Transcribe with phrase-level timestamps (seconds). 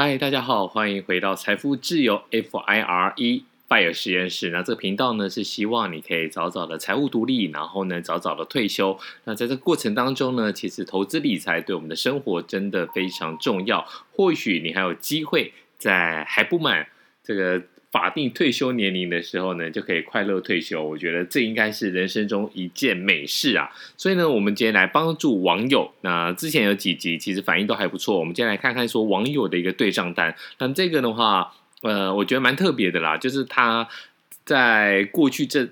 [0.00, 4.50] 嗨，大家好，欢迎回到财富自由 FIRE FIRE 实验室。
[4.50, 8.96] 那这个频道呢，是希望你可以早早的财务独立，然后呢，早早的退休。
[9.24, 13.84] 那在这个过程当中呢，其实投资理财对我们的生活真的非常重要。
[14.12, 16.86] 或许你还有机会在还不满
[17.24, 17.60] 这个。
[17.90, 20.82] 法定退休年龄的时候呢，就可以快乐退休。
[20.82, 23.70] 我觉得这应该是人生中一件美事啊。
[23.96, 25.90] 所以呢，我们今天来帮助网友。
[26.02, 28.18] 那之前有几集其实反应都还不错。
[28.18, 30.36] 我们今天来看看说网友的一个对账单。
[30.58, 33.16] 那这个的话，呃，我觉得蛮特别的啦。
[33.16, 33.88] 就是他
[34.44, 35.66] 在过去这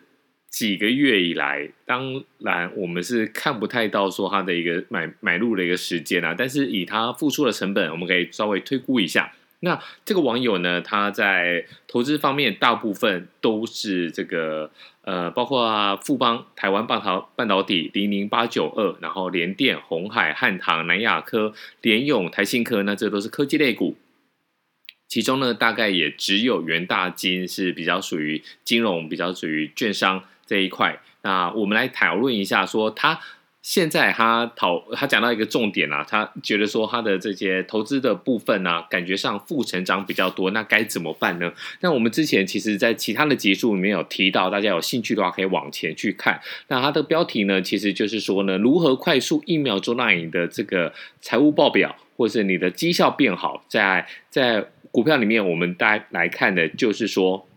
[0.48, 6.34] 几个月以来，当然我们是看不太到说他的一个买买入的一个时间啊。
[6.36, 9.30] 但是以他付出的成本，我们可以稍微推估一下。
[9.60, 14.70] 那这个网友呢，他在投资方面大部分都是这个
[15.02, 23.97] 呃，包括富邦、台湾半导半导体零零八九二，然后联电、红海、汉唐、南亚科、联咏、台新科，那这都是科技类股。
[25.09, 31.00] 其中呢，大概也只有元大金是比较属于金融，比较属于券商这一块。
[31.23, 33.20] 那我们来讨论一下，说他。
[33.67, 41.53] 现在他讨他讲到一个重点啊，他觉得说他的这些投资的部分呢、啊，感觉上负成长比较多，那该怎么办呢？
[41.81, 46.41] 那我们之前其实，在其他的集数里面有提到，大家有兴趣的话可以往前去看。
[46.69, 53.64] 那它的标题呢，其实就是说呢，如何快速一秒钟让你的这个财务报表或是你的绩效变好。
[53.67, 57.48] 在在股票里面，我们大家来看的就是说，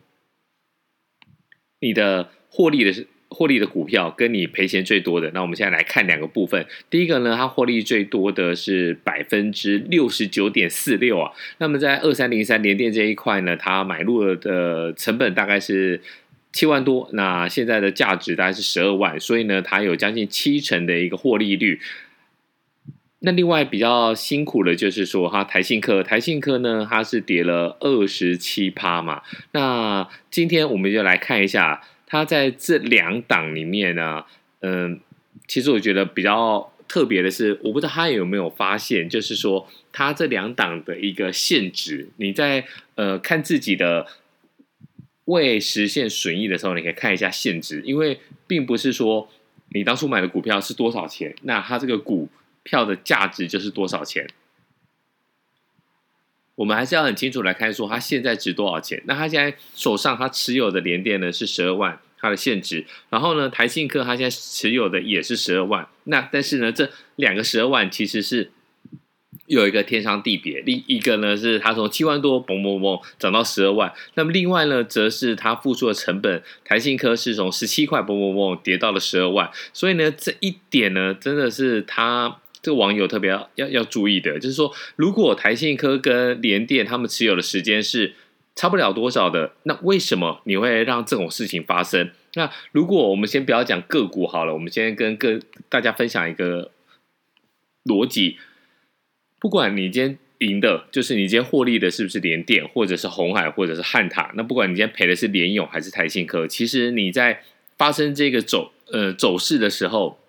[1.79, 3.05] 你的获利的是。
[3.31, 6.65] 获利的股票跟你赔钱最多的，那我们现在来看两个部分。
[6.89, 11.31] 第一个呢，它获利最多的是百分之六十九点四六啊。
[11.59, 16.01] 那么在二三零三联电这一块呢，它买入的成本大概是
[16.51, 21.79] 七万多，那现在的价值大概是十二万，所以呢，它有将近七成的一个获利率。
[23.19, 29.21] 那另外比较辛苦的就是说，哈台信科，台信科呢，它是跌了二十七趴嘛。
[29.51, 31.83] 那今天我们就来看一下。
[32.09, 34.25] 他在这两档里面呢，
[34.61, 34.99] 嗯，
[35.47, 44.07] 其实我觉得比较特别的是，我不知道他有没有发现，就是说他这两档的一个现值，你在呃看自己的
[45.25, 49.29] 未实现损益的时候，你可以看一下现值，因为并不是说
[49.69, 52.27] 你当初买的股票是多少钱，那它这个股
[52.63, 54.27] 票的价值就是多少钱。
[56.55, 59.01] 我们还是要很清楚来看，说它现在值多少钱。
[59.05, 62.85] 那他现在手上他持有的联电呢是十二万，它的现值。
[63.09, 65.87] 然后呢，台信科它现在持有的也是十二万。
[66.05, 68.51] 那但是呢，这两个十二万其实是
[69.45, 70.61] 有一个天差地别。
[70.61, 73.93] 另一个呢是它从七万多嘣嘣嘣涨到十二万。
[74.15, 79.49] 那么另外呢，则是它付出的成本，台信科是从十七块嘣嘣嘣跌到了十二万。
[79.73, 82.39] 所以呢，这一点呢，真的是它。
[82.61, 88.13] 这个网友特别要要要注意的，就是说，如果台信科跟联电他们持有的时间是
[88.59, 92.11] 差不了多少的，那为什么你会让这种事情发生？
[92.33, 95.39] 那如果我们先不要讲个股好了，我们先跟各
[95.69, 96.69] 大家分享一个
[97.85, 98.37] 逻辑：
[99.39, 107.41] 不管你今天赢的，就是你今天获利的是不是联电，或者是红海，或者是汉塔，那不管你今天赔的是联咏还是台信科，其实你在
[107.77, 110.19] 发生这个走呃走势的时候。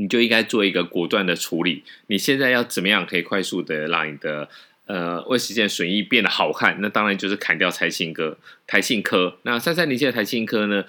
[0.00, 1.82] 你就应该做一个果断的处理。
[2.06, 4.48] 你现在要怎么样可以快速的让你的
[4.88, 6.76] 呃未实现损益变得好看？
[6.80, 8.36] 那当然就是砍掉台信科。
[8.66, 10.84] 台信科，那三三零七的台信科呢？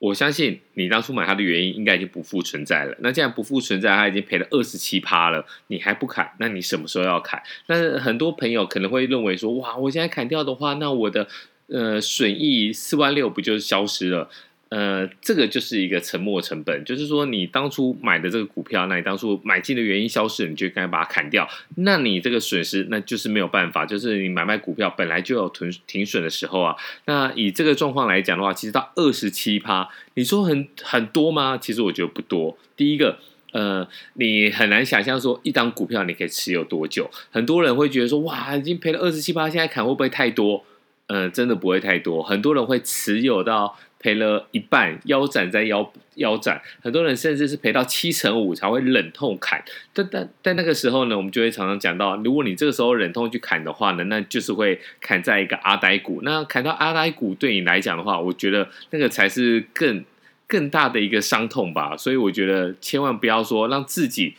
[0.00, 2.96] 我相信你当初买它的原因应该已经不复存在了。
[2.98, 6.28] 那既然不复存在，它已经赔了二十七趴了，你还不砍？
[6.40, 7.40] 那你什么时候要砍？
[7.68, 11.28] 那很多朋友可能会认为说，哇，我现在砍掉的话，那我的
[11.68, 14.28] 呃损益四万六不就消失了？
[14.74, 21.46] 呃，这个就是一个沉没成本，就是说你当初买的这个股票，那你当初买进的原因消失，你就该把它砍掉。
[21.76, 26.74] 那你这个损失，那就是没有办法，就是你买卖股票本来就有停停损的时候啊。
[27.04, 31.58] 那以这个状况来讲的话，其实到二十七趴，你说很很多吗？
[31.58, 32.56] 其实我觉得不多。
[32.74, 33.18] 第一个，
[33.52, 37.10] 呃，你很难想象说一档股票你可以持有多久。
[37.30, 40.64] 很多人会觉得说，哇，已经赔了二十七趴，现在砍会不会太多？
[41.08, 42.22] 呃，真的不会太多。
[42.22, 43.76] 很多人会持有到。
[44.02, 49.64] 赔了一半，腰斩再腰腰斩，很多人甚至是赔到七成五才会忍痛砍。
[49.94, 56.20] 但但但那个时候呢，我们就会常常讲到，如果你这个时候忍痛去砍的话呢，那就是会砍在一个阿呆股。
[56.24, 60.04] 那砍到阿呆股对你来讲的话，我觉得那个才是更
[60.48, 61.96] 更大的一个伤痛吧。
[61.96, 64.34] 所以我觉得千万不要说让自己，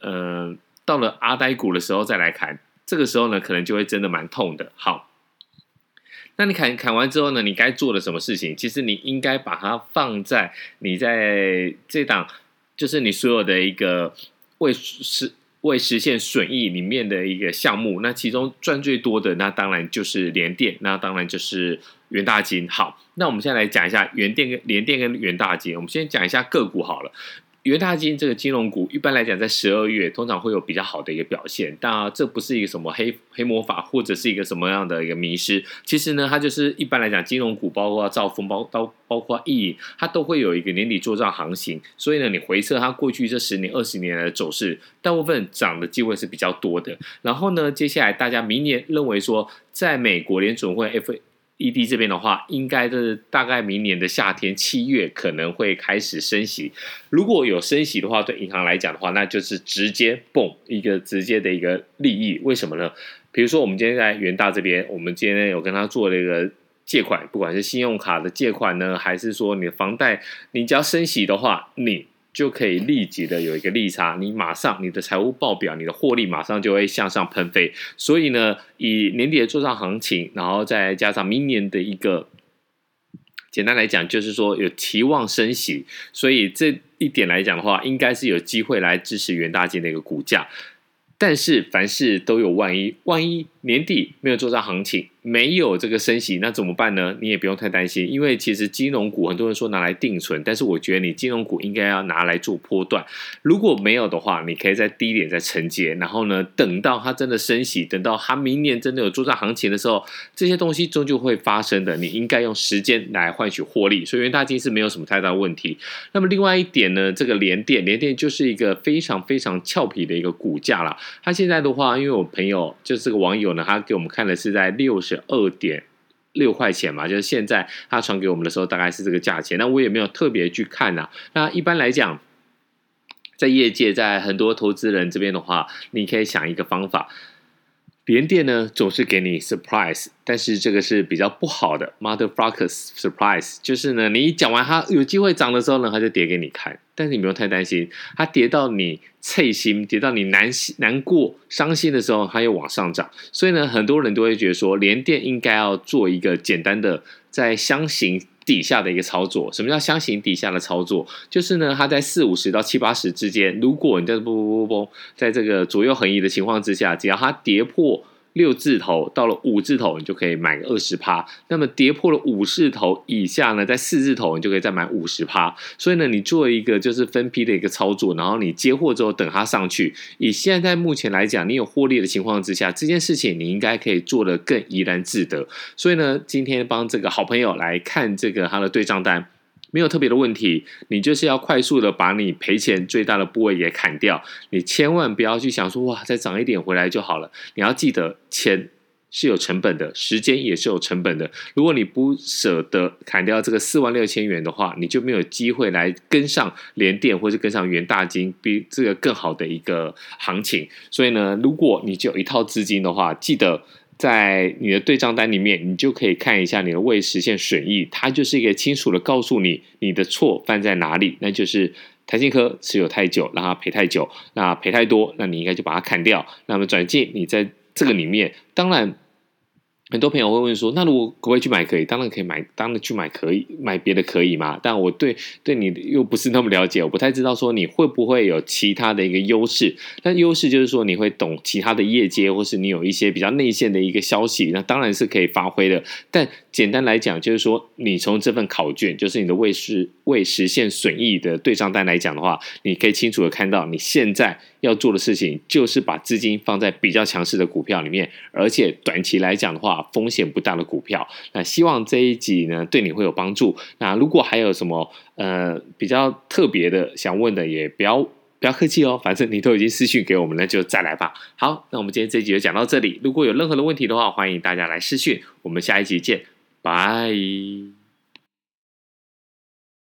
[0.00, 0.54] 呃，
[0.84, 4.70] 到了阿呆股的时候再来砍，这个时候呢，可能就会真的蛮痛的。
[4.76, 5.07] 好。
[6.38, 7.42] 那你砍砍完之后呢？
[7.42, 8.54] 你该做的什么事情？
[8.56, 12.28] 其实你应该把它放在你在这档，
[12.76, 14.14] 就是你所有的一个
[14.58, 15.32] 未实
[15.62, 21.80] 未实现损益里面的一个项目，那其中赚最多的，那当然就是联电，那当然就是
[22.10, 22.68] 元大金。
[22.68, 25.74] 好，那我们现在来讲一下元电跟联电跟元大金。
[25.74, 27.10] 我们先讲一下个股好了。
[27.64, 31.76] 元大金这个金融股，一般来讲，在十二月通常会有比较好的一个表现。
[31.78, 35.62] 但这不是一个什么黑黑魔法，或者是一个什么样的一个迷失。
[35.84, 41.80] 其实呢，它就是一般来讲，金融股包括兆丰、包包包括易，它都会有一个年底做账行情。
[41.98, 46.96] 所以呢，你回测它过去这十年、二十年来的走势，大部分涨的机会是比较多的。
[47.20, 51.12] 然后呢，接下来大家明年认为说，在美国联准会 F。
[51.58, 56.72] ED 这边的话，应该是大概明年的夏天七月可能会开始升息。
[57.10, 62.40] 如果有升息的话，对银行来讲的话，那就是直接蹦一个直接的一个利益。
[62.44, 62.92] 为什么呢？
[63.32, 66.50] 比如说我们今天在元大这边，我们今天有跟他做了一个
[66.84, 70.22] 借款，不管是信用卡的借款呢，还是说你的房贷，
[70.52, 72.06] 你只要升息的话，你。
[72.32, 77.72] 就可以立即的有一个利差，你马上你的财务报表，你的获利马上就会向上喷飞。
[77.96, 82.28] 所以呢，以年底的做账行情，然后再加上明年的一个，
[83.50, 90.48] 简单来讲就是说有期望升息，所以这一点来讲的话，应该是有机会来支持元大金的一个股价。
[91.20, 95.08] 但是凡事都有万一，万一年底没有作帐行情。
[95.20, 97.14] 没有这个升息，那怎么办呢？
[97.20, 103.04] 你也不用太担心，因为其实金融股很多人说拿来定存，但是我觉得你金融股应该要拿来做波段。
[103.42, 110.02] 如果没有的话，你可以在低点再承接，然后呢，等到它真的升息，等到它明年真的有作帐行情的时候，
[110.34, 111.94] 这些东西终究会发生的。
[111.98, 115.76] 你应该用时间来换取获利，所以元大金是没有什么太大问题。
[116.12, 120.96] 那么另外一点呢，这个联电，联电就是一个非常非常俏皮的一个股价啦。
[121.22, 125.22] 它现在的话，因为我朋友就是这个网友他给我们看的是在六十。
[125.28, 125.84] 二点
[126.32, 129.58] 六块钱嘛，就是现在他传给我们的时候，大概是这个价钱。
[129.58, 131.10] 那我也没有特别去看呐、啊。
[131.34, 132.20] 那一般来讲，
[133.36, 137.08] 在业界，在很多投资人这边的话，你可以想一个方法。
[138.04, 158.20] 连电呢总是给你 surprise，但是这个是比较不好的 motherfuckers surprise，就是呢你一讲完它有机会涨的时候呢，它就跌给你看，但是你不用太担心，它跌到你脆心，跌到你难难过、伤心的时候，它又往上涨，所以呢很多人都会觉得说联电应该要做一个简单的在箱型。
[158.48, 161.06] 底下的一个操作，什么叫箱型底下的操作？
[161.28, 168.02] 就是呢，它在四五十到七八十之间，如果你在不不不不，在这个左右横移的情况之下，只要它跌破。
[168.32, 171.26] 六字头到了五字头，你就可以买个二十趴。
[171.48, 175.54] 那么跌破了五字头以下呢，在四字头你就可以再买五十趴。
[175.76, 179.94] 所以呢，你做一个就是分批的一个操作，然后你接货之后等它上去。
[180.18, 185.48] 以现在目前来讲，你有获利的情况之下，这件事情你应该可以做得更怡然自得。
[185.76, 189.26] 所以呢，今天帮这个好朋友来看这个他的对账单。
[189.70, 194.22] 没有特别的问题，你就是要快速的把你赔钱最大的部位给砍掉。
[194.50, 197.30] 你千万不要去想说哇，再涨一点回来就好了。
[197.54, 198.70] 你要记得，钱
[199.10, 201.30] 是有成本的，时间也是有成本的。
[201.54, 210.68] 如果你不舍得砍掉这个四万六千元的话，你就没有机会来跟上联电或者跟上元大金，比这个更好的一个行情。
[210.90, 213.64] 所以呢，如果你就有一套资金的话，记得。
[213.98, 221.74] 在你的对账单里面，你就可以看一下你的未实现损益，它就是一个清楚的告诉你你的错犯在哪里，那就是
[222.06, 226.24] 台新科持有太久，让它赔太久，那赔太多，那你应该就把它砍掉。
[226.46, 228.94] 那么转进你在这个里面，当然。
[229.90, 231.64] 很多朋友会问说：“那如果可不可以去买？
[231.64, 239.74] 可以，当然可以买，当然去买可以，买别的可以吗？”但我对对你又不是那么了解，我不太知道说你会不会有其他的一个优势。
[240.02, 245.82] 那优势就是说你会懂其他的业界，或是你有一些比较内线的一个消息，那当然是可以发挥的。
[246.10, 254.40] 但简单来讲，就是说你从这份考卷，就是你的未实未实现损益的对账单来讲的话，你可以清楚的看到你现在。
[254.60, 261.06] 要做的事情就是把资金放在比较强势的股票里面，而且短期来讲的话，风险不大的股票。
[261.32, 263.56] 那希望这一集呢对你会有帮助。
[263.78, 271.14] 那如果还有什么呃比较特别的想问的，也不要不要客气哦，反正你都已经私讯给我们了，就再来吧。
[271.36, 273.00] 好，那我们今天这一集就讲到这里。
[273.04, 275.22] 如果有任何的问题的话，欢迎大家来私讯。
[275.42, 276.22] 我们下一集见，
[276.62, 277.77] 拜。